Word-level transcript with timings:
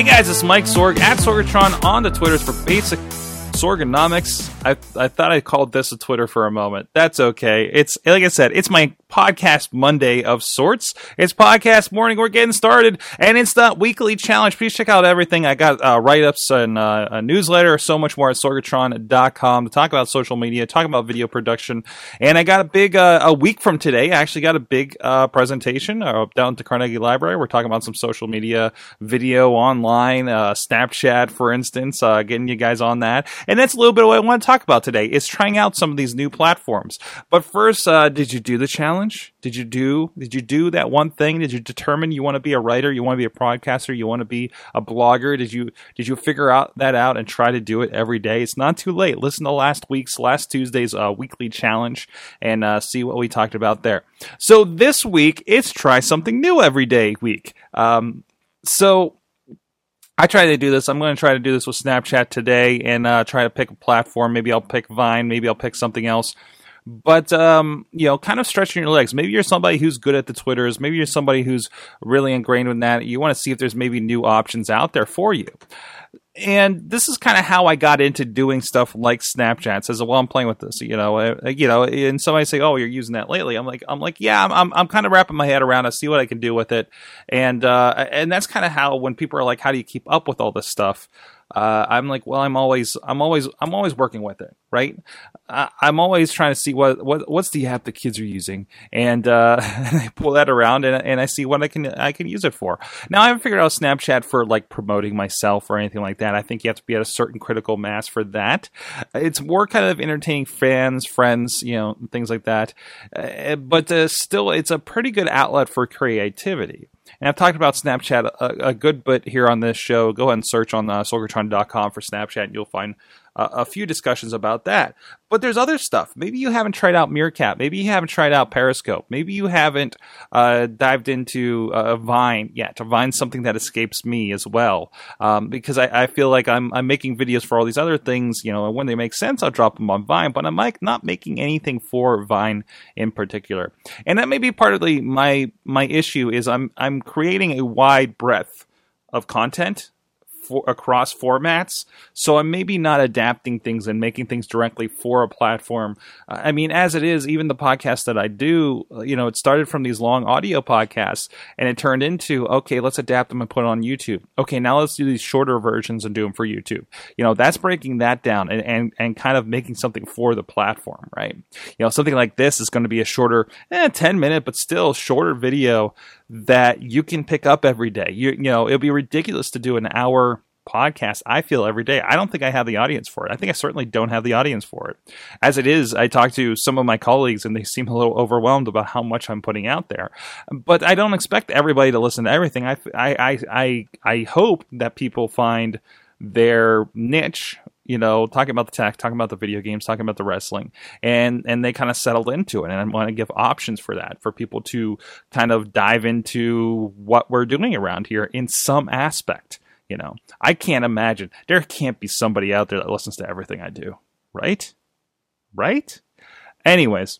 Hey 0.00 0.06
guys, 0.06 0.30
it's 0.30 0.42
Mike 0.42 0.64
Sorg 0.64 0.98
at 0.98 1.18
Sorgatron 1.18 1.84
on 1.84 2.02
the 2.02 2.10
Twitters 2.10 2.42
for 2.42 2.54
basic 2.64 2.98
Sorgonomics. 3.52 4.50
I, 4.64 4.70
I 4.98 5.08
thought 5.08 5.30
I 5.30 5.42
called 5.42 5.72
this 5.72 5.92
a 5.92 5.98
Twitter 5.98 6.26
for 6.26 6.46
a 6.46 6.50
moment. 6.50 6.88
That's 6.94 7.20
okay. 7.20 7.70
It's 7.70 7.98
like 8.06 8.24
I 8.24 8.28
said, 8.28 8.52
it's 8.52 8.70
my 8.70 8.96
podcast 9.10 9.72
Monday 9.72 10.22
of 10.22 10.42
sorts. 10.42 10.94
It's 11.18 11.32
podcast 11.32 11.92
morning. 11.92 12.16
We're 12.16 12.28
getting 12.28 12.52
started, 12.52 13.00
and 13.18 13.36
it's 13.36 13.52
the 13.52 13.74
weekly 13.76 14.16
challenge. 14.16 14.56
Please 14.56 14.72
check 14.72 14.88
out 14.88 15.04
everything. 15.04 15.44
I 15.44 15.54
got 15.54 15.84
uh, 15.84 16.00
write 16.00 16.22
ups 16.22 16.50
and 16.50 16.78
uh, 16.78 17.08
a 17.10 17.20
newsletter, 17.20 17.76
so 17.78 17.98
much 17.98 18.16
more 18.16 18.30
at 18.30 18.36
sorgatron.com 18.36 19.64
to 19.64 19.70
talk 19.70 19.90
about 19.90 20.08
social 20.08 20.36
media, 20.36 20.66
talk 20.66 20.86
about 20.86 21.06
video 21.06 21.26
production. 21.26 21.84
And 22.20 22.38
I 22.38 22.44
got 22.44 22.60
a 22.60 22.64
big, 22.64 22.96
uh, 22.96 23.18
a 23.22 23.34
week 23.34 23.60
from 23.60 23.78
today, 23.78 24.12
I 24.12 24.20
actually 24.20 24.42
got 24.42 24.56
a 24.56 24.60
big 24.60 24.96
uh, 25.00 25.26
presentation 25.26 26.02
uh, 26.02 26.26
down 26.34 26.56
to 26.56 26.64
Carnegie 26.64 26.98
Library. 26.98 27.36
We're 27.36 27.48
talking 27.48 27.66
about 27.66 27.82
some 27.82 27.94
social 27.94 28.28
media, 28.28 28.72
video 29.00 29.50
online, 29.50 30.28
uh, 30.28 30.54
Snapchat, 30.54 31.30
for 31.30 31.52
instance, 31.52 32.00
getting 32.00 32.48
you 32.48 32.56
guys 32.56 32.80
on 32.80 33.00
that. 33.00 33.26
And 33.48 33.58
that's 33.58 33.74
a 33.74 33.76
little 33.76 33.92
bit 33.92 34.04
of 34.04 34.08
what 34.08 34.16
I 34.16 34.20
want 34.20 34.42
to 34.42 34.46
talk 34.46 34.62
about 34.62 34.84
today 34.84 35.06
is 35.06 35.26
trying 35.26 35.58
out 35.58 35.76
some 35.76 35.90
of 35.90 35.96
these 35.96 36.14
new 36.14 36.30
platforms. 36.30 36.98
But 37.28 37.44
first, 37.44 37.84
did 37.86 38.32
you 38.32 38.38
do 38.38 38.56
the 38.56 38.68
challenge? 38.68 38.99
Challenge? 39.00 39.34
Did 39.40 39.56
you 39.56 39.64
do 39.64 40.10
did 40.18 40.34
you 40.34 40.40
do 40.40 40.70
that 40.70 40.90
one 40.90 41.10
thing? 41.10 41.40
Did 41.40 41.52
you 41.52 41.60
determine 41.60 42.12
you 42.12 42.22
want 42.22 42.34
to 42.34 42.40
be 42.40 42.52
a 42.52 42.60
writer, 42.60 42.92
you 42.92 43.02
want 43.02 43.14
to 43.14 43.18
be 43.18 43.24
a 43.24 43.30
broadcaster, 43.30 43.92
you 43.92 44.06
want 44.06 44.20
to 44.20 44.26
be 44.26 44.50
a 44.74 44.82
blogger? 44.82 45.36
Did 45.38 45.52
you 45.52 45.70
did 45.96 46.08
you 46.08 46.16
figure 46.16 46.50
out 46.50 46.76
that 46.76 46.94
out 46.94 47.16
and 47.16 47.26
try 47.26 47.50
to 47.50 47.60
do 47.60 47.82
it 47.82 47.90
every 47.92 48.18
day? 48.18 48.42
It's 48.42 48.56
not 48.56 48.76
too 48.76 48.92
late. 48.92 49.18
Listen 49.18 49.44
to 49.44 49.50
last 49.50 49.86
week's 49.88 50.18
last 50.18 50.50
Tuesday's 50.50 50.94
uh, 50.94 51.12
weekly 51.16 51.48
challenge 51.48 52.08
and 52.40 52.62
uh, 52.64 52.80
see 52.80 53.04
what 53.04 53.16
we 53.16 53.28
talked 53.28 53.54
about 53.54 53.82
there. 53.82 54.02
So 54.38 54.64
this 54.64 55.04
week 55.04 55.42
it's 55.46 55.72
try 55.72 56.00
something 56.00 56.40
new 56.40 56.60
every 56.60 56.86
day 56.86 57.14
week. 57.20 57.54
Um, 57.74 58.24
so 58.64 59.16
I 60.18 60.26
try 60.26 60.46
to 60.46 60.58
do 60.58 60.70
this. 60.70 60.88
I'm 60.88 60.98
going 60.98 61.16
to 61.16 61.20
try 61.20 61.32
to 61.32 61.38
do 61.38 61.52
this 61.52 61.66
with 61.66 61.76
Snapchat 61.78 62.28
today 62.28 62.80
and 62.80 63.06
uh, 63.06 63.24
try 63.24 63.44
to 63.44 63.50
pick 63.50 63.70
a 63.70 63.74
platform. 63.74 64.34
Maybe 64.34 64.52
I'll 64.52 64.60
pick 64.60 64.86
Vine. 64.88 65.28
Maybe 65.28 65.48
I'll 65.48 65.54
pick 65.54 65.74
something 65.74 66.04
else 66.04 66.34
but 66.86 67.32
um, 67.32 67.86
you 67.92 68.06
know, 68.06 68.18
kind 68.18 68.40
of 68.40 68.46
stretching 68.46 68.82
your 68.82 68.90
legs. 68.90 69.14
Maybe 69.14 69.28
you're 69.28 69.42
somebody 69.42 69.78
who's 69.78 69.98
good 69.98 70.14
at 70.14 70.26
the 70.26 70.32
Twitters. 70.32 70.80
Maybe 70.80 70.96
you're 70.96 71.06
somebody 71.06 71.42
who's 71.42 71.68
really 72.00 72.32
ingrained 72.32 72.68
in 72.68 72.80
that. 72.80 73.04
You 73.04 73.20
want 73.20 73.34
to 73.34 73.40
see 73.40 73.50
if 73.50 73.58
there's 73.58 73.74
maybe 73.74 74.00
new 74.00 74.24
options 74.24 74.70
out 74.70 74.92
there 74.92 75.06
for 75.06 75.32
you. 75.32 75.46
And 76.36 76.88
this 76.88 77.08
is 77.08 77.18
kind 77.18 77.36
of 77.36 77.44
how 77.44 77.66
I 77.66 77.76
got 77.76 78.00
into 78.00 78.24
doing 78.24 78.62
stuff 78.62 78.94
like 78.94 79.20
Snapchat. 79.20 79.84
Says, 79.84 80.02
well, 80.02 80.18
I'm 80.18 80.28
playing 80.28 80.48
with 80.48 80.60
this, 80.60 80.80
you 80.80 80.96
know, 80.96 81.18
uh, 81.18 81.34
you 81.44 81.66
know, 81.68 81.84
and 81.84 82.20
somebody 82.20 82.44
say, 82.44 82.60
oh, 82.60 82.76
you're 82.76 82.88
using 82.88 83.14
that 83.14 83.28
lately. 83.28 83.56
I'm 83.56 83.66
like, 83.66 83.82
I'm 83.88 84.00
like, 84.00 84.20
yeah, 84.20 84.44
I'm, 84.44 84.52
I'm, 84.52 84.72
I'm 84.72 84.88
kind 84.88 85.06
of 85.06 85.12
wrapping 85.12 85.36
my 85.36 85.46
head 85.46 85.60
around 85.60 85.86
it, 85.86 85.92
see 85.92 86.08
what 86.08 86.20
I 86.20 86.26
can 86.26 86.38
do 86.38 86.54
with 86.54 86.72
it, 86.72 86.88
and 87.28 87.64
uh, 87.64 88.06
and 88.10 88.30
that's 88.30 88.46
kind 88.46 88.64
of 88.64 88.72
how 88.72 88.96
when 88.96 89.16
people 89.16 89.38
are 89.38 89.44
like, 89.44 89.60
how 89.60 89.72
do 89.72 89.78
you 89.78 89.84
keep 89.84 90.04
up 90.06 90.28
with 90.28 90.40
all 90.40 90.52
this 90.52 90.66
stuff? 90.66 91.08
Uh, 91.54 91.86
I'm 91.88 92.08
like, 92.08 92.26
well, 92.26 92.40
I'm 92.40 92.56
always, 92.56 92.96
I'm 93.02 93.20
always, 93.22 93.48
I'm 93.60 93.74
always 93.74 93.96
working 93.96 94.22
with 94.22 94.40
it, 94.40 94.56
right? 94.70 94.96
I, 95.48 95.68
am 95.82 95.98
always 95.98 96.32
trying 96.32 96.52
to 96.52 96.60
see 96.60 96.74
what, 96.74 97.04
what, 97.04 97.28
what's 97.30 97.50
the 97.50 97.66
app 97.66 97.84
the 97.84 97.92
kids 97.92 98.18
are 98.18 98.24
using, 98.24 98.66
and, 98.92 99.26
uh, 99.26 99.56
I 99.60 100.10
pull 100.14 100.32
that 100.32 100.48
around 100.48 100.84
and, 100.84 101.04
and 101.04 101.20
I 101.20 101.26
see 101.26 101.44
what 101.44 101.62
I 101.62 101.68
can, 101.68 101.86
I 101.86 102.12
can 102.12 102.28
use 102.28 102.44
it 102.44 102.54
for. 102.54 102.78
Now, 103.08 103.22
I 103.22 103.26
haven't 103.26 103.42
figured 103.42 103.60
out 103.60 103.72
Snapchat 103.72 104.24
for 104.24 104.46
like 104.46 104.68
promoting 104.68 105.16
myself 105.16 105.70
or 105.70 105.78
anything 105.78 106.02
like 106.02 106.18
that. 106.18 106.34
I 106.34 106.42
think 106.42 106.64
you 106.64 106.68
have 106.68 106.76
to 106.76 106.86
be 106.86 106.94
at 106.94 107.00
a 107.00 107.06
certain 107.06 107.40
critical 107.40 107.76
mass 107.76 108.08
for 108.08 108.24
that. 108.24 108.68
It's 109.14 109.40
more 109.40 109.66
kind 109.66 109.86
of 109.86 110.00
entertaining 110.00 110.46
fans, 110.46 111.06
friends, 111.06 111.62
you 111.62 111.74
know, 111.74 111.96
things 112.10 112.30
like 112.30 112.44
that. 112.44 112.74
Uh, 113.14 113.56
but 113.56 113.90
uh, 113.90 114.08
still, 114.08 114.50
it's 114.50 114.70
a 114.70 114.78
pretty 114.78 115.10
good 115.10 115.28
outlet 115.28 115.68
for 115.68 115.86
creativity. 115.86 116.88
And 117.20 117.28
I've 117.28 117.36
talked 117.36 117.56
about 117.56 117.74
Snapchat 117.74 118.30
a, 118.40 118.68
a, 118.68 118.74
good 118.74 119.04
bit 119.04 119.26
here 119.26 119.48
on 119.48 119.60
this 119.60 119.76
show. 119.76 120.12
Go 120.12 120.24
ahead 120.24 120.34
and 120.34 120.46
search 120.46 120.74
on 120.74 120.88
uh, 120.88 121.02
sorgatron.com 121.02 121.90
for 121.90 122.00
Snapchat, 122.00 122.44
and 122.44 122.54
you'll 122.54 122.64
find 122.64 122.94
a 123.36 123.64
few 123.64 123.86
discussions 123.86 124.32
about 124.32 124.64
that. 124.64 124.94
But 125.28 125.40
there's 125.40 125.56
other 125.56 125.78
stuff. 125.78 126.12
Maybe 126.16 126.38
you 126.38 126.50
haven't 126.50 126.72
tried 126.72 126.96
out 126.96 127.10
Meerkat. 127.10 127.56
Maybe 127.58 127.78
you 127.78 127.88
haven't 127.88 128.08
tried 128.08 128.32
out 128.32 128.50
Periscope. 128.50 129.06
Maybe 129.08 129.32
you 129.32 129.46
haven't 129.46 129.96
uh, 130.32 130.66
dived 130.66 131.08
into 131.08 131.70
uh, 131.72 131.96
Vine 131.96 132.50
yet. 132.52 132.78
Vine's 132.78 133.16
something 133.16 133.42
that 133.42 133.54
escapes 133.54 134.04
me 134.04 134.32
as 134.32 134.46
well, 134.46 134.92
um, 135.20 135.48
because 135.48 135.78
I, 135.78 136.02
I, 136.02 136.06
feel 136.08 136.30
like 136.30 136.48
I'm 136.48 136.72
I'm 136.74 136.88
making 136.88 137.16
videos 137.16 137.44
for 137.44 137.58
all 137.58 137.64
these 137.64 137.78
other 137.78 137.96
things. 137.96 138.44
You 138.44 138.52
know, 138.52 138.66
and 138.66 138.74
when 138.74 138.86
they 138.86 138.96
make 138.96 139.14
sense, 139.14 139.42
I'll 139.42 139.50
drop 139.50 139.76
them 139.76 139.90
on 139.90 140.04
Vine. 140.04 140.32
But 140.32 140.46
I'm 140.46 140.56
like 140.56 140.82
not 140.82 141.04
making 141.04 141.40
anything 141.40 141.78
for 141.78 142.24
Vine 142.24 142.64
in 142.96 143.12
particular, 143.12 143.72
and 144.04 144.18
that 144.18 144.28
may 144.28 144.38
be 144.38 144.50
partly 144.50 145.00
my 145.00 145.52
my 145.64 145.86
issue 145.86 146.30
is 146.30 146.48
I'm 146.48 146.72
I'm 146.76 147.00
creating 147.00 147.58
a 147.58 147.64
wide 147.64 148.18
breadth 148.18 148.66
of 149.12 149.26
content 149.26 149.90
for, 150.50 150.64
across 150.66 151.14
formats. 151.14 151.84
So 152.12 152.38
I'm 152.38 152.50
maybe 152.50 152.76
not 152.76 153.00
adapting 153.00 153.60
things 153.60 153.86
and 153.86 154.00
making 154.00 154.26
things 154.26 154.46
directly 154.46 154.88
for 154.88 155.22
a 155.22 155.28
platform. 155.28 155.96
Uh, 156.28 156.40
I 156.44 156.52
mean, 156.52 156.72
as 156.72 156.94
it 156.94 157.04
is, 157.04 157.28
even 157.28 157.48
the 157.48 157.54
podcast 157.54 158.04
that 158.04 158.18
I 158.18 158.26
do, 158.26 158.84
uh, 158.90 159.02
you 159.02 159.14
know, 159.14 159.28
it 159.28 159.36
started 159.36 159.68
from 159.68 159.84
these 159.84 160.00
long 160.00 160.24
audio 160.24 160.60
podcasts 160.60 161.28
and 161.56 161.68
it 161.68 161.78
turned 161.78 162.02
into, 162.02 162.46
okay, 162.48 162.80
let's 162.80 162.98
adapt 162.98 163.28
them 163.28 163.40
and 163.40 163.48
put 163.48 163.64
it 163.64 163.68
on 163.68 163.82
YouTube. 163.82 164.22
Okay, 164.36 164.58
now 164.58 164.80
let's 164.80 164.96
do 164.96 165.04
these 165.04 165.20
shorter 165.20 165.60
versions 165.60 166.04
and 166.04 166.14
do 166.14 166.24
them 166.24 166.32
for 166.32 166.46
YouTube. 166.46 166.86
You 167.16 167.24
know, 167.24 167.34
that's 167.34 167.56
breaking 167.56 167.98
that 167.98 168.22
down 168.22 168.50
and, 168.50 168.62
and, 168.62 168.92
and 168.98 169.16
kind 169.16 169.36
of 169.36 169.46
making 169.46 169.76
something 169.76 170.04
for 170.04 170.34
the 170.34 170.42
platform, 170.42 171.08
right? 171.16 171.36
You 171.78 171.84
know, 171.84 171.90
something 171.90 172.14
like 172.14 172.34
this 172.36 172.60
is 172.60 172.70
going 172.70 172.82
to 172.82 172.88
be 172.88 173.00
a 173.00 173.04
shorter, 173.04 173.46
eh, 173.70 173.88
10 173.88 174.18
minute, 174.18 174.44
but 174.44 174.56
still 174.56 174.92
shorter 174.92 175.34
video 175.34 175.94
that 176.32 176.80
you 176.80 177.02
can 177.02 177.24
pick 177.24 177.44
up 177.44 177.64
every 177.64 177.90
day. 177.90 178.10
You, 178.12 178.30
you 178.30 178.38
know, 178.38 178.68
it'd 178.68 178.80
be 178.80 178.90
ridiculous 178.90 179.50
to 179.50 179.58
do 179.58 179.76
an 179.76 179.88
hour 179.92 180.42
podcast 180.68 181.22
I 181.26 181.42
feel 181.42 181.64
every 181.64 181.82
day. 181.82 182.00
I 182.00 182.14
don't 182.14 182.30
think 182.30 182.44
I 182.44 182.50
have 182.50 182.66
the 182.66 182.76
audience 182.76 183.08
for 183.08 183.26
it. 183.26 183.32
I 183.32 183.36
think 183.36 183.50
I 183.50 183.52
certainly 183.52 183.84
don't 183.84 184.10
have 184.10 184.22
the 184.22 184.34
audience 184.34 184.64
for 184.64 184.90
it. 184.90 185.14
As 185.42 185.58
it 185.58 185.66
is, 185.66 185.92
I 185.92 186.06
talk 186.06 186.32
to 186.32 186.54
some 186.54 186.78
of 186.78 186.86
my 186.86 186.96
colleagues 186.96 187.44
and 187.44 187.56
they 187.56 187.64
seem 187.64 187.88
a 187.88 187.96
little 187.96 188.14
overwhelmed 188.14 188.68
about 188.68 188.86
how 188.86 189.02
much 189.02 189.28
I'm 189.28 189.42
putting 189.42 189.66
out 189.66 189.88
there. 189.88 190.10
But 190.52 190.84
I 190.84 190.94
don't 190.94 191.14
expect 191.14 191.50
everybody 191.50 191.90
to 191.90 191.98
listen 191.98 192.24
to 192.24 192.30
everything. 192.30 192.64
I 192.64 192.76
I 192.94 193.38
I 193.50 193.88
I 194.04 194.22
hope 194.22 194.64
that 194.72 194.94
people 194.94 195.26
find 195.26 195.80
their 196.20 196.88
niche 196.94 197.58
you 197.90 197.98
know, 197.98 198.28
talking 198.28 198.52
about 198.52 198.66
the 198.66 198.72
tech, 198.72 198.96
talking 198.96 199.16
about 199.16 199.30
the 199.30 199.36
video 199.36 199.60
games, 199.60 199.84
talking 199.84 200.02
about 200.02 200.16
the 200.16 200.22
wrestling, 200.22 200.70
and 201.02 201.44
and 201.48 201.64
they 201.64 201.72
kind 201.72 201.90
of 201.90 201.96
settled 201.96 202.30
into 202.30 202.64
it. 202.64 202.70
And 202.70 202.78
I 202.78 202.84
want 202.84 203.08
to 203.08 203.12
give 203.12 203.32
options 203.34 203.80
for 203.80 203.96
that 203.96 204.22
for 204.22 204.30
people 204.30 204.60
to 204.66 204.96
kind 205.32 205.50
of 205.50 205.72
dive 205.72 206.04
into 206.04 206.92
what 206.94 207.28
we're 207.32 207.46
doing 207.46 207.74
around 207.74 208.06
here 208.06 208.30
in 208.32 208.46
some 208.46 208.88
aspect. 208.90 209.58
You 209.88 209.96
know, 209.96 210.14
I 210.40 210.54
can't 210.54 210.84
imagine 210.84 211.32
there 211.48 211.60
can't 211.62 211.98
be 211.98 212.06
somebody 212.06 212.54
out 212.54 212.68
there 212.68 212.78
that 212.78 212.88
listens 212.88 213.16
to 213.16 213.28
everything 213.28 213.60
I 213.60 213.70
do, 213.70 213.98
right? 214.32 214.72
Right? 215.52 216.00
Anyways, 216.64 217.18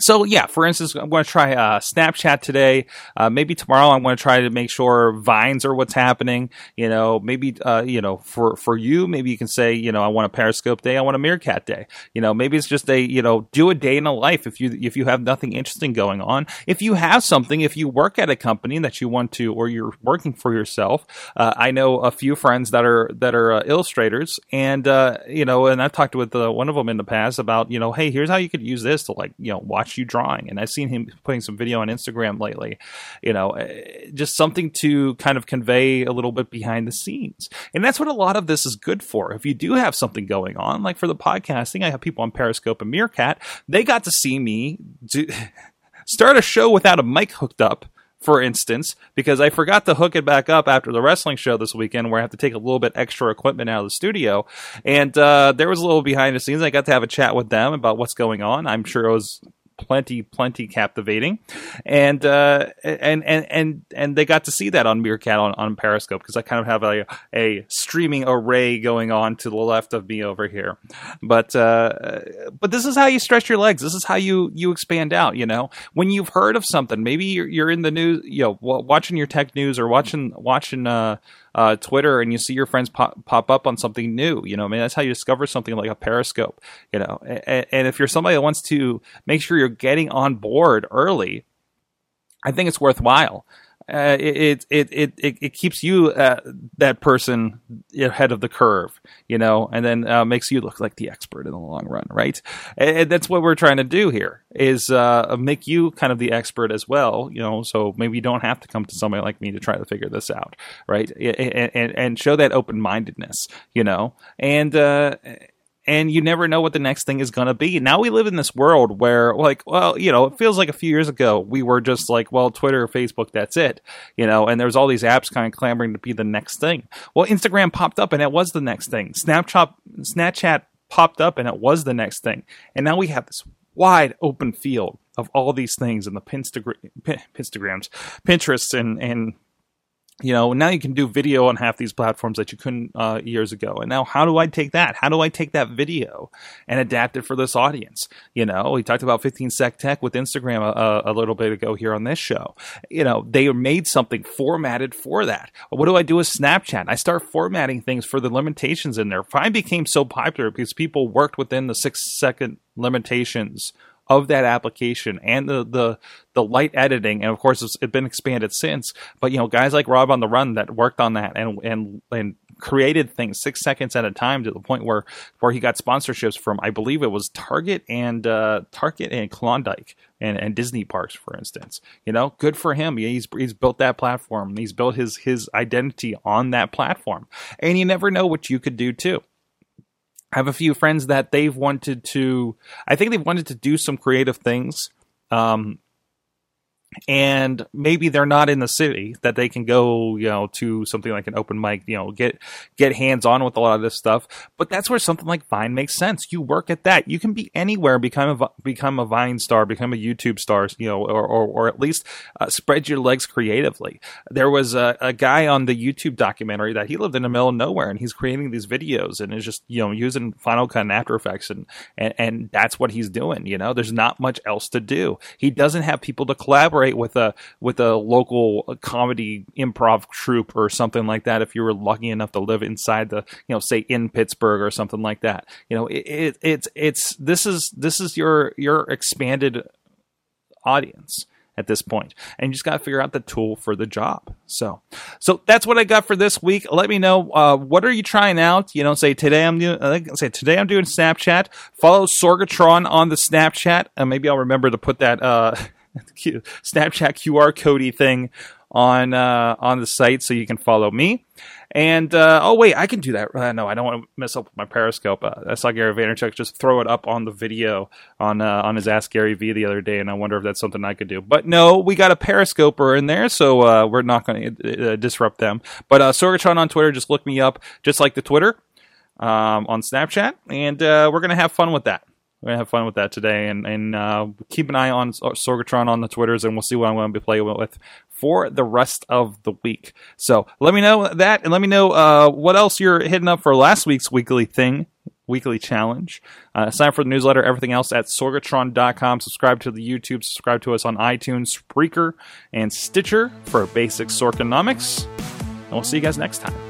so 0.00 0.24
yeah, 0.24 0.46
for 0.46 0.66
instance, 0.66 0.94
I'm 0.94 1.08
going 1.08 1.24
to 1.24 1.30
try 1.30 1.54
uh, 1.54 1.80
Snapchat 1.80 2.40
today. 2.40 2.86
Uh, 3.16 3.30
maybe 3.30 3.54
tomorrow 3.54 3.90
I'm 3.90 4.02
going 4.02 4.16
to 4.16 4.22
try 4.22 4.40
to 4.40 4.50
make 4.50 4.70
sure 4.70 5.12
Vines 5.12 5.64
are 5.64 5.74
what's 5.74 5.94
happening. 5.94 6.50
You 6.76 6.88
know, 6.88 7.20
maybe 7.20 7.56
uh, 7.62 7.82
you 7.86 8.00
know 8.00 8.18
for 8.18 8.56
for 8.56 8.76
you, 8.76 9.06
maybe 9.06 9.30
you 9.30 9.38
can 9.38 9.48
say 9.48 9.72
you 9.72 9.92
know 9.92 10.02
I 10.02 10.08
want 10.08 10.26
a 10.26 10.30
Periscope 10.30 10.82
day, 10.82 10.96
I 10.96 11.02
want 11.02 11.16
a 11.16 11.18
Meerkat 11.18 11.66
day. 11.66 11.86
You 12.14 12.20
know, 12.20 12.34
maybe 12.34 12.56
it's 12.56 12.66
just 12.66 12.88
a 12.90 13.00
you 13.00 13.22
know 13.22 13.48
do 13.52 13.70
a 13.70 13.74
day 13.74 13.96
in 13.96 14.06
a 14.06 14.12
life 14.12 14.46
if 14.46 14.60
you 14.60 14.76
if 14.80 14.96
you 14.96 15.04
have 15.06 15.22
nothing 15.22 15.52
interesting 15.52 15.92
going 15.92 16.20
on. 16.20 16.46
If 16.66 16.82
you 16.82 16.94
have 16.94 17.22
something, 17.22 17.60
if 17.60 17.76
you 17.76 17.88
work 17.88 18.18
at 18.18 18.30
a 18.30 18.36
company 18.36 18.78
that 18.78 19.00
you 19.00 19.08
want 19.08 19.32
to, 19.32 19.52
or 19.54 19.68
you're 19.68 19.92
working 20.02 20.32
for 20.32 20.52
yourself. 20.52 21.06
Uh, 21.36 21.52
I 21.56 21.70
know 21.70 21.98
a 21.98 22.10
few 22.10 22.34
friends 22.34 22.70
that 22.70 22.84
are 22.84 23.10
that 23.14 23.34
are 23.34 23.52
uh, 23.52 23.62
illustrators, 23.66 24.40
and 24.52 24.86
uh, 24.86 25.18
you 25.28 25.44
know, 25.44 25.66
and 25.66 25.82
I've 25.82 25.92
talked 25.92 26.14
with 26.14 26.34
one 26.34 26.68
of 26.68 26.74
them 26.74 26.88
in 26.88 26.96
the 26.96 27.04
past 27.04 27.38
about 27.38 27.70
you 27.70 27.78
know, 27.78 27.92
hey, 27.92 28.10
here's 28.10 28.30
how 28.30 28.36
you 28.36 28.48
could 28.48 28.62
use 28.62 28.82
this 28.82 29.04
to 29.04 29.12
like 29.12 29.32
you 29.38 29.52
know 29.52 29.58
watch 29.58 29.89
watch 29.90 29.98
you 29.98 30.04
drawing. 30.04 30.48
And 30.48 30.60
I've 30.60 30.70
seen 30.70 30.88
him 30.88 31.10
putting 31.24 31.40
some 31.40 31.56
video 31.56 31.80
on 31.80 31.88
Instagram 31.88 32.40
lately. 32.40 32.78
You 33.22 33.32
know, 33.32 33.50
eh, 33.50 34.10
just 34.14 34.36
something 34.36 34.70
to 34.80 35.14
kind 35.16 35.36
of 35.36 35.46
convey 35.46 36.04
a 36.04 36.12
little 36.12 36.32
bit 36.32 36.50
behind 36.50 36.86
the 36.86 36.92
scenes. 36.92 37.48
And 37.74 37.84
that's 37.84 37.98
what 37.98 38.08
a 38.08 38.12
lot 38.12 38.36
of 38.36 38.46
this 38.46 38.66
is 38.66 38.76
good 38.76 39.02
for. 39.02 39.32
If 39.32 39.44
you 39.44 39.54
do 39.54 39.74
have 39.74 39.94
something 39.94 40.26
going 40.26 40.56
on, 40.56 40.82
like 40.82 40.96
for 40.96 41.06
the 41.06 41.16
podcasting, 41.16 41.84
I 41.84 41.90
have 41.90 42.00
people 42.00 42.22
on 42.22 42.30
Periscope 42.30 42.80
and 42.82 42.90
Meerkat. 42.90 43.40
They 43.68 43.82
got 43.82 44.04
to 44.04 44.10
see 44.10 44.38
me 44.38 44.78
do, 45.04 45.26
start 46.06 46.36
a 46.36 46.42
show 46.42 46.70
without 46.70 47.00
a 47.00 47.04
mic 47.04 47.32
hooked 47.32 47.60
up 47.60 47.86
for 48.20 48.42
instance, 48.42 48.96
because 49.14 49.40
I 49.40 49.48
forgot 49.48 49.86
to 49.86 49.94
hook 49.94 50.14
it 50.14 50.24
back 50.26 50.48
up 50.48 50.68
after 50.68 50.92
the 50.92 51.00
wrestling 51.00 51.36
show 51.36 51.56
this 51.56 51.74
weekend, 51.74 52.10
where 52.10 52.20
I 52.20 52.22
have 52.22 52.30
to 52.30 52.36
take 52.36 52.54
a 52.54 52.58
little 52.58 52.78
bit 52.78 52.92
extra 52.94 53.30
equipment 53.30 53.70
out 53.70 53.80
of 53.80 53.86
the 53.86 53.90
studio. 53.90 54.44
And 54.84 55.16
uh, 55.16 55.52
there 55.52 55.68
was 55.68 55.80
a 55.80 55.86
little 55.86 56.02
behind 56.02 56.36
the 56.36 56.40
scenes. 56.40 56.60
I 56.60 56.68
got 56.68 56.84
to 56.84 56.92
have 56.92 57.02
a 57.02 57.06
chat 57.06 57.34
with 57.34 57.48
them 57.48 57.72
about 57.72 57.96
what's 57.96 58.14
going 58.14 58.42
on. 58.42 58.66
I'm 58.66 58.84
sure 58.84 59.06
it 59.06 59.12
was 59.12 59.40
plenty, 59.80 60.22
plenty 60.22 60.66
captivating, 60.66 61.38
and 61.86 62.24
uh, 62.24 62.66
and 62.84 63.24
and 63.24 63.50
and 63.50 63.82
and 63.94 64.16
they 64.16 64.24
got 64.24 64.44
to 64.44 64.52
see 64.52 64.68
that 64.70 64.86
on 64.86 65.00
Meerkat 65.00 65.38
on, 65.38 65.54
on 65.54 65.74
Periscope 65.74 66.20
because 66.20 66.36
I 66.36 66.42
kind 66.42 66.60
of 66.60 66.66
have 66.66 66.82
a 66.82 67.06
a 67.34 67.64
streaming 67.68 68.24
array 68.26 68.78
going 68.78 69.10
on 69.10 69.36
to 69.36 69.50
the 69.50 69.56
left 69.56 69.94
of 69.94 70.08
me 70.08 70.22
over 70.22 70.46
here, 70.48 70.76
but 71.22 71.56
uh, 71.56 72.20
but 72.58 72.70
this 72.70 72.84
is 72.84 72.94
how 72.94 73.06
you 73.06 73.18
stretch 73.18 73.48
your 73.48 73.58
legs. 73.58 73.82
This 73.82 73.94
is 73.94 74.04
how 74.04 74.16
you 74.16 74.50
you 74.54 74.70
expand 74.70 75.12
out. 75.12 75.36
You 75.36 75.46
know, 75.46 75.70
when 75.94 76.10
you've 76.10 76.30
heard 76.30 76.56
of 76.56 76.64
something, 76.66 77.02
maybe 77.02 77.24
you're, 77.24 77.48
you're 77.48 77.70
in 77.70 77.82
the 77.82 77.90
news, 77.90 78.22
you 78.24 78.42
know, 78.42 78.58
watching 78.60 79.16
your 79.16 79.26
tech 79.26 79.54
news 79.54 79.78
or 79.78 79.88
watching 79.88 80.32
watching. 80.36 80.86
Uh, 80.86 81.16
uh, 81.54 81.76
Twitter 81.76 82.20
and 82.20 82.32
you 82.32 82.38
see 82.38 82.54
your 82.54 82.66
friends 82.66 82.88
pop, 82.88 83.24
pop 83.24 83.50
up 83.50 83.66
on 83.66 83.76
something 83.76 84.14
new. 84.14 84.42
You 84.44 84.56
know, 84.56 84.64
I 84.64 84.68
mean, 84.68 84.80
that's 84.80 84.94
how 84.94 85.02
you 85.02 85.08
discover 85.08 85.46
something 85.46 85.74
like 85.76 85.90
a 85.90 85.94
Periscope. 85.94 86.60
You 86.92 87.00
know, 87.00 87.18
and, 87.24 87.66
and 87.70 87.86
if 87.86 87.98
you're 87.98 88.08
somebody 88.08 88.36
that 88.36 88.42
wants 88.42 88.62
to 88.62 89.00
make 89.26 89.42
sure 89.42 89.58
you're 89.58 89.68
getting 89.68 90.10
on 90.10 90.36
board 90.36 90.86
early, 90.90 91.44
I 92.44 92.52
think 92.52 92.68
it's 92.68 92.80
worthwhile 92.80 93.44
uh, 93.88 94.16
it, 94.20 94.66
it, 94.70 94.88
it, 94.92 95.12
it, 95.18 95.38
it 95.40 95.52
keeps 95.52 95.82
you 95.82 96.08
uh, 96.08 96.40
that 96.78 97.00
person 97.00 97.60
ahead 97.98 98.30
of 98.30 98.40
the 98.40 98.48
curve, 98.48 99.00
you 99.28 99.38
know, 99.38 99.68
and 99.72 99.84
then 99.84 100.06
uh, 100.06 100.24
makes 100.24 100.50
you 100.50 100.60
look 100.60 100.80
like 100.80 100.96
the 100.96 101.10
expert 101.10 101.46
in 101.46 101.52
the 101.52 101.58
long 101.58 101.86
run, 101.86 102.06
right? 102.10 102.40
And 102.76 103.10
that's 103.10 103.28
what 103.28 103.42
we're 103.42 103.54
trying 103.54 103.78
to 103.78 103.84
do 103.84 104.10
here 104.10 104.42
is 104.54 104.90
uh, 104.90 105.36
make 105.38 105.66
you 105.66 105.90
kind 105.92 106.12
of 106.12 106.18
the 106.18 106.32
expert 106.32 106.70
as 106.70 106.88
well, 106.88 107.30
you 107.32 107.40
know, 107.40 107.62
so 107.62 107.94
maybe 107.96 108.16
you 108.16 108.22
don't 108.22 108.42
have 108.42 108.60
to 108.60 108.68
come 108.68 108.84
to 108.84 108.94
somebody 108.94 109.22
like 109.22 109.40
me 109.40 109.50
to 109.52 109.60
try 109.60 109.76
to 109.76 109.84
figure 109.84 110.08
this 110.08 110.30
out, 110.30 110.56
right? 110.88 111.10
And, 111.10 111.70
and, 111.74 111.98
and 111.98 112.18
show 112.18 112.36
that 112.36 112.52
open 112.52 112.80
mindedness, 112.80 113.48
you 113.74 113.84
know, 113.84 114.14
and, 114.38 114.74
uh, 114.76 115.16
and 115.86 116.10
you 116.10 116.20
never 116.20 116.46
know 116.46 116.60
what 116.60 116.72
the 116.72 116.78
next 116.78 117.04
thing 117.04 117.20
is 117.20 117.30
going 117.30 117.46
to 117.46 117.54
be. 117.54 117.80
Now 117.80 118.00
we 118.00 118.10
live 118.10 118.26
in 118.26 118.36
this 118.36 118.54
world 118.54 119.00
where, 119.00 119.34
like, 119.34 119.62
well, 119.66 119.98
you 119.98 120.12
know, 120.12 120.26
it 120.26 120.38
feels 120.38 120.58
like 120.58 120.68
a 120.68 120.74
few 120.74 120.90
years 120.90 121.08
ago 121.08 121.40
we 121.40 121.62
were 121.62 121.80
just 121.80 122.10
like, 122.10 122.30
well, 122.32 122.50
Twitter, 122.50 122.86
Facebook, 122.86 123.30
that's 123.32 123.56
it, 123.56 123.80
you 124.16 124.26
know, 124.26 124.46
and 124.46 124.60
there's 124.60 124.76
all 124.76 124.86
these 124.86 125.02
apps 125.02 125.32
kind 125.32 125.52
of 125.52 125.56
clamoring 125.56 125.92
to 125.92 125.98
be 125.98 126.12
the 126.12 126.24
next 126.24 126.60
thing. 126.60 126.86
Well, 127.14 127.26
Instagram 127.26 127.72
popped 127.72 127.98
up 127.98 128.12
and 128.12 128.22
it 128.22 128.32
was 128.32 128.52
the 128.52 128.60
next 128.60 128.88
thing. 128.88 129.12
Snapchat, 129.12 129.74
Snapchat 130.00 130.62
popped 130.88 131.20
up 131.20 131.38
and 131.38 131.48
it 131.48 131.58
was 131.58 131.84
the 131.84 131.94
next 131.94 132.22
thing, 132.22 132.44
and 132.74 132.84
now 132.84 132.96
we 132.96 133.08
have 133.08 133.26
this 133.26 133.44
wide 133.74 134.14
open 134.20 134.52
field 134.52 134.98
of 135.16 135.30
all 135.34 135.52
these 135.52 135.74
things 135.74 136.06
and 136.06 136.16
the 136.16 136.20
Pinstagram, 136.20 136.74
Pinstagrams, 137.34 137.88
Pinterest, 138.26 138.78
and 138.78 139.02
and 139.02 139.34
you 140.22 140.32
know 140.32 140.52
now 140.52 140.68
you 140.68 140.78
can 140.78 140.92
do 140.92 141.08
video 141.08 141.46
on 141.46 141.56
half 141.56 141.76
these 141.76 141.92
platforms 141.92 142.36
that 142.36 142.52
you 142.52 142.58
couldn't 142.58 142.92
uh, 142.94 143.20
years 143.24 143.52
ago. 143.52 143.74
And 143.80 143.88
now 143.88 144.04
how 144.04 144.24
do 144.24 144.38
i 144.38 144.46
take 144.46 144.72
that? 144.72 144.96
How 144.96 145.08
do 145.08 145.20
i 145.20 145.28
take 145.28 145.52
that 145.52 145.70
video 145.70 146.30
and 146.68 146.80
adapt 146.80 147.16
it 147.16 147.22
for 147.22 147.36
this 147.36 147.56
audience? 147.56 148.08
You 148.34 148.46
know 148.46 148.72
we 148.72 148.82
talked 148.82 149.02
about 149.02 149.22
15 149.22 149.50
sec 149.50 149.78
tech 149.78 150.02
with 150.02 150.14
instagram 150.14 150.62
a, 150.62 151.10
a, 151.10 151.12
little 151.12 151.34
bit 151.34 151.52
ago 151.52 151.74
here 151.74 151.94
on 151.94 152.04
this 152.04 152.18
show. 152.18 152.54
You 152.90 153.04
know 153.04 153.26
they 153.28 153.50
made 153.52 153.86
something 153.86 154.22
formatted 154.22 154.94
for 154.94 155.26
that. 155.26 155.50
What 155.70 155.86
do 155.86 155.96
i 155.96 156.02
do 156.02 156.16
with 156.16 156.28
snapchat? 156.28 156.84
I 156.88 156.94
start 156.94 157.22
formatting 157.22 157.82
things 157.82 158.04
for 158.04 158.20
the 158.20 158.30
limitations 158.30 158.98
in 158.98 159.08
there. 159.08 159.22
Vine 159.22 159.52
became 159.52 159.86
so 159.86 160.04
popular 160.04 160.50
because 160.50 160.72
people 160.72 161.08
worked 161.08 161.38
within 161.38 161.66
the 161.66 161.74
six 161.74 162.18
second 162.18 162.58
limitations 162.76 163.72
of 164.10 164.26
that 164.26 164.44
application 164.44 165.20
and 165.22 165.48
the 165.48 165.64
the 165.64 165.98
the 166.34 166.42
light 166.42 166.72
editing, 166.74 167.22
and 167.22 167.32
of 167.32 167.38
course 167.38 167.62
it's, 167.62 167.76
it's 167.80 167.92
been 167.92 168.04
expanded 168.04 168.52
since. 168.52 168.92
But 169.20 169.30
you 169.30 169.38
know, 169.38 169.46
guys 169.46 169.72
like 169.72 169.88
Rob 169.88 170.10
on 170.10 170.20
the 170.20 170.28
Run 170.28 170.54
that 170.54 170.74
worked 170.74 171.00
on 171.00 171.14
that 171.14 171.32
and 171.36 171.58
and 171.62 172.02
and 172.10 172.34
created 172.58 173.10
things 173.10 173.40
six 173.40 173.62
seconds 173.62 173.96
at 173.96 174.04
a 174.04 174.10
time 174.10 174.44
to 174.44 174.50
the 174.50 174.60
point 174.60 174.84
where 174.84 175.04
where 175.38 175.52
he 175.52 175.60
got 175.60 175.78
sponsorships 175.78 176.38
from 176.38 176.58
I 176.62 176.70
believe 176.70 177.02
it 177.02 177.12
was 177.12 177.28
Target 177.30 177.84
and 177.88 178.26
uh, 178.26 178.62
Target 178.72 179.12
and 179.12 179.30
Klondike 179.30 179.96
and, 180.20 180.36
and 180.36 180.54
Disney 180.54 180.84
parks, 180.84 181.14
for 181.14 181.36
instance. 181.36 181.80
You 182.04 182.12
know, 182.12 182.34
good 182.38 182.56
for 182.56 182.74
him. 182.74 182.96
He's 182.96 183.28
he's 183.36 183.54
built 183.54 183.78
that 183.78 183.96
platform. 183.96 184.56
He's 184.56 184.72
built 184.72 184.96
his 184.96 185.18
his 185.18 185.48
identity 185.54 186.16
on 186.24 186.50
that 186.50 186.72
platform, 186.72 187.28
and 187.60 187.78
you 187.78 187.84
never 187.84 188.10
know 188.10 188.26
what 188.26 188.50
you 188.50 188.58
could 188.58 188.76
do 188.76 188.92
too. 188.92 189.22
I 190.32 190.38
have 190.38 190.48
a 190.48 190.52
few 190.52 190.74
friends 190.74 191.08
that 191.08 191.32
they've 191.32 191.54
wanted 191.54 192.04
to. 192.12 192.56
I 192.86 192.96
think 192.96 193.10
they've 193.10 193.20
wanted 193.24 193.46
to 193.48 193.54
do 193.54 193.76
some 193.76 193.96
creative 193.96 194.36
things. 194.36 194.90
Um, 195.30 195.78
and 197.06 197.66
maybe 197.72 198.08
they're 198.08 198.26
not 198.26 198.50
in 198.50 198.58
the 198.58 198.68
city 198.68 199.14
that 199.22 199.36
they 199.36 199.48
can 199.48 199.64
go 199.64 200.16
you 200.16 200.28
know 200.28 200.48
to 200.52 200.84
something 200.86 201.12
like 201.12 201.26
an 201.26 201.36
open 201.36 201.60
mic 201.60 201.82
you 201.86 201.96
know 201.96 202.10
get 202.10 202.38
get 202.76 202.94
hands 202.94 203.24
on 203.24 203.44
with 203.44 203.56
a 203.56 203.60
lot 203.60 203.74
of 203.74 203.82
this 203.82 203.96
stuff. 203.96 204.26
But 204.56 204.70
that's 204.70 204.90
where 204.90 204.98
something 204.98 205.26
like 205.26 205.46
vine 205.48 205.74
makes 205.74 205.96
sense. 205.96 206.32
You 206.32 206.40
work 206.40 206.70
at 206.70 206.84
that. 206.84 207.08
You 207.08 207.18
can 207.18 207.32
be 207.32 207.50
anywhere 207.54 207.98
become 207.98 208.42
a 208.42 208.50
become 208.62 208.98
a 208.98 209.04
vine 209.04 209.38
star 209.38 209.66
become 209.66 209.92
a 209.92 209.96
youtube 209.96 210.38
star 210.38 210.68
you 210.78 210.88
know 210.88 211.04
or 211.04 211.26
or, 211.26 211.46
or 211.46 211.68
at 211.68 211.80
least 211.80 212.06
uh, 212.40 212.48
spread 212.48 212.88
your 212.88 212.98
legs 212.98 213.26
creatively. 213.26 214.00
There 214.30 214.50
was 214.50 214.74
a, 214.74 214.96
a 215.00 215.12
guy 215.12 215.46
on 215.46 215.66
the 215.66 215.76
youtube 215.76 216.16
documentary 216.16 216.72
that 216.72 216.88
he 216.88 216.96
lived 216.96 217.14
in 217.14 217.22
the 217.22 217.28
middle 217.28 217.48
of 217.48 217.54
nowhere 217.54 217.90
and 217.90 217.98
he's 217.98 218.12
creating 218.12 218.50
these 218.50 218.66
videos 218.66 219.20
and 219.20 219.32
is 219.32 219.44
just 219.44 219.62
you 219.68 219.80
know 219.80 219.90
using 219.90 220.32
final 220.32 220.66
cut 220.66 220.80
and 220.80 220.92
after 220.92 221.14
effects 221.14 221.50
and, 221.50 221.66
and 221.96 222.14
and 222.18 222.50
that's 222.52 222.78
what 222.78 222.90
he's 222.90 223.08
doing 223.08 223.46
you 223.46 223.58
know? 223.58 223.72
There's 223.72 223.92
not 223.92 224.20
much 224.20 224.40
else 224.46 224.68
to 224.70 224.80
do. 224.80 225.18
He 225.36 225.50
doesn't 225.50 225.82
have 225.82 226.00
people 226.00 226.26
to 226.26 226.34
collaborate 226.34 226.79
collaborate 226.80 226.96
with 226.96 227.16
a 227.16 227.34
with 227.60 227.80
a 227.80 227.94
local 227.96 228.76
comedy 228.80 229.44
improv 229.58 230.08
troupe 230.10 230.56
or 230.56 230.68
something 230.68 231.06
like 231.06 231.24
that 231.24 231.42
if 231.42 231.54
you 231.54 231.62
were 231.62 231.74
lucky 231.74 232.10
enough 232.10 232.32
to 232.32 232.40
live 232.40 232.62
inside 232.62 233.10
the 233.10 233.24
you 233.48 233.54
know 233.54 233.60
say 233.60 233.78
in 233.78 234.08
Pittsburgh 234.08 234.60
or 234.60 234.70
something 234.70 235.02
like 235.02 235.20
that. 235.20 235.46
You 235.68 235.76
know 235.76 235.86
it, 235.86 236.06
it, 236.06 236.38
it's 236.42 236.68
it's 236.74 237.16
this 237.16 237.46
is 237.46 237.70
this 237.76 238.00
is 238.00 238.16
your 238.16 238.52
your 238.56 238.82
expanded 238.90 239.62
audience 240.64 241.26
at 241.56 241.66
this 241.66 241.82
point 241.82 242.14
and 242.38 242.50
you 242.50 242.52
just 242.54 242.64
got 242.64 242.72
to 242.72 242.78
figure 242.78 243.02
out 243.02 243.12
the 243.12 243.20
tool 243.20 243.56
for 243.56 243.76
the 243.76 243.86
job. 243.86 244.34
So 244.46 244.80
so 245.18 245.42
that's 245.46 245.66
what 245.66 245.78
i 245.78 245.84
got 245.84 246.06
for 246.06 246.16
this 246.16 246.42
week. 246.42 246.66
Let 246.70 246.88
me 246.88 246.98
know 246.98 247.30
uh, 247.32 247.56
what 247.56 247.84
are 247.84 247.92
you 247.92 248.02
trying 248.02 248.38
out? 248.38 248.74
You 248.74 248.82
know 248.84 248.94
say 248.94 249.14
today 249.14 249.44
i'm 249.44 249.58
doing 249.58 249.78
uh, 249.80 250.00
say 250.14 250.28
today 250.28 250.58
i'm 250.58 250.66
doing 250.66 250.84
snapchat. 250.84 251.48
Follow 251.74 252.06
sorgatron 252.06 252.88
on 252.88 253.10
the 253.10 253.16
snapchat 253.16 253.86
and 253.96 254.08
maybe 254.08 254.28
i'll 254.28 254.38
remember 254.38 254.70
to 254.70 254.78
put 254.78 254.98
that 255.00 255.22
Snapchat 256.16 257.14
QR 257.14 257.52
codey 257.52 257.94
thing 257.94 258.30
on 258.72 259.12
uh, 259.12 259.56
on 259.58 259.80
the 259.80 259.86
site 259.86 260.22
so 260.22 260.32
you 260.34 260.46
can 260.46 260.56
follow 260.56 260.90
me. 260.90 261.24
And 261.72 262.14
uh, 262.14 262.40
oh 262.42 262.54
wait, 262.54 262.76
I 262.76 262.86
can 262.86 263.00
do 263.00 263.12
that. 263.12 263.34
Uh, 263.34 263.52
no, 263.52 263.68
I 263.68 263.74
don't 263.74 263.84
want 263.84 264.02
to 264.02 264.08
mess 264.16 264.36
up 264.36 264.44
with 264.44 264.56
my 264.56 264.64
Periscope. 264.64 265.22
Uh, 265.24 265.34
I 265.48 265.54
saw 265.54 265.70
Gary 265.70 265.94
Vaynerchuk 265.94 266.34
just 266.34 266.56
throw 266.56 266.80
it 266.80 266.86
up 266.86 267.06
on 267.06 267.24
the 267.24 267.30
video 267.30 267.90
on 268.18 268.40
uh, 268.40 268.62
on 268.64 268.76
his 268.76 268.88
Ask 268.88 269.10
Gary 269.10 269.34
V 269.34 269.52
the 269.52 269.64
other 269.64 269.80
day, 269.80 269.98
and 269.98 270.10
I 270.10 270.14
wonder 270.14 270.36
if 270.36 270.44
that's 270.44 270.60
something 270.60 270.84
I 270.84 270.94
could 270.94 271.08
do. 271.08 271.20
But 271.20 271.46
no, 271.46 271.78
we 271.78 271.94
got 271.94 272.10
a 272.10 272.16
Periscoper 272.16 272.94
in 272.94 273.06
there, 273.06 273.28
so 273.28 273.62
uh, 273.62 273.86
we're 273.86 274.02
not 274.02 274.24
going 274.24 274.56
to 274.56 274.96
disrupt 274.96 275.38
them. 275.38 275.62
But 275.88 276.02
uh, 276.02 276.12
Sorgatron 276.12 276.56
on 276.56 276.68
Twitter, 276.68 276.92
just 276.92 277.10
look 277.10 277.24
me 277.26 277.40
up, 277.40 277.60
just 277.82 278.00
like 278.00 278.14
the 278.14 278.22
Twitter 278.22 278.56
um, 279.18 279.66
on 279.68 279.80
Snapchat, 279.82 280.34
and 280.48 280.80
we're 280.80 281.20
gonna 281.20 281.36
have 281.36 281.52
fun 281.52 281.72
with 281.72 281.84
that 281.84 282.04
we're 282.40 282.48
gonna 282.48 282.58
have 282.58 282.68
fun 282.68 282.86
with 282.86 282.94
that 282.94 283.12
today, 283.12 283.48
and 283.48 283.66
and 283.66 283.94
uh, 283.94 284.28
keep 284.48 284.68
an 284.68 284.74
eye 284.74 284.90
on 284.90 285.12
Sorgatron 285.12 285.88
on 285.88 286.00
the 286.00 286.08
Twitters, 286.08 286.44
and 286.44 286.54
we'll 286.54 286.62
see 286.62 286.76
what 286.76 286.88
I'm 286.88 286.96
to 287.12 287.20
be 287.20 287.22
playing 287.22 287.44
with 287.44 287.78
for 288.08 288.48
the 288.48 288.64
rest 288.64 289.04
of 289.08 289.42
the 289.42 289.52
week. 289.62 289.92
So 290.16 290.46
let 290.58 290.74
me 290.74 290.80
know 290.80 291.12
that, 291.12 291.42
and 291.42 291.52
let 291.52 291.60
me 291.60 291.68
know 291.68 291.90
uh, 291.92 292.30
what 292.30 292.56
else 292.56 292.80
you're 292.80 293.00
hitting 293.00 293.28
up 293.28 293.42
for 293.42 293.54
last 293.54 293.86
week's 293.86 294.10
weekly 294.10 294.46
thing, 294.46 294.86
weekly 295.26 295.58
challenge. 295.58 296.22
Uh, 296.54 296.70
sign 296.70 296.88
up 296.88 296.94
for 296.94 297.04
the 297.04 297.10
newsletter, 297.10 297.42
everything 297.42 297.72
else 297.72 297.92
at 297.92 298.06
sorgatron.com. 298.06 299.20
Subscribe 299.20 299.60
to 299.60 299.70
the 299.70 299.86
YouTube, 299.86 300.24
subscribe 300.24 300.62
to 300.62 300.74
us 300.74 300.84
on 300.84 300.96
iTunes, 300.96 301.58
Spreaker, 301.58 302.14
and 302.52 302.72
Stitcher 302.72 303.30
for 303.44 303.66
basic 303.66 304.08
Sorgonomics. 304.08 305.06
And 305.06 305.72
we'll 305.72 305.82
see 305.82 305.98
you 305.98 306.02
guys 306.02 306.18
next 306.18 306.38
time. 306.38 306.69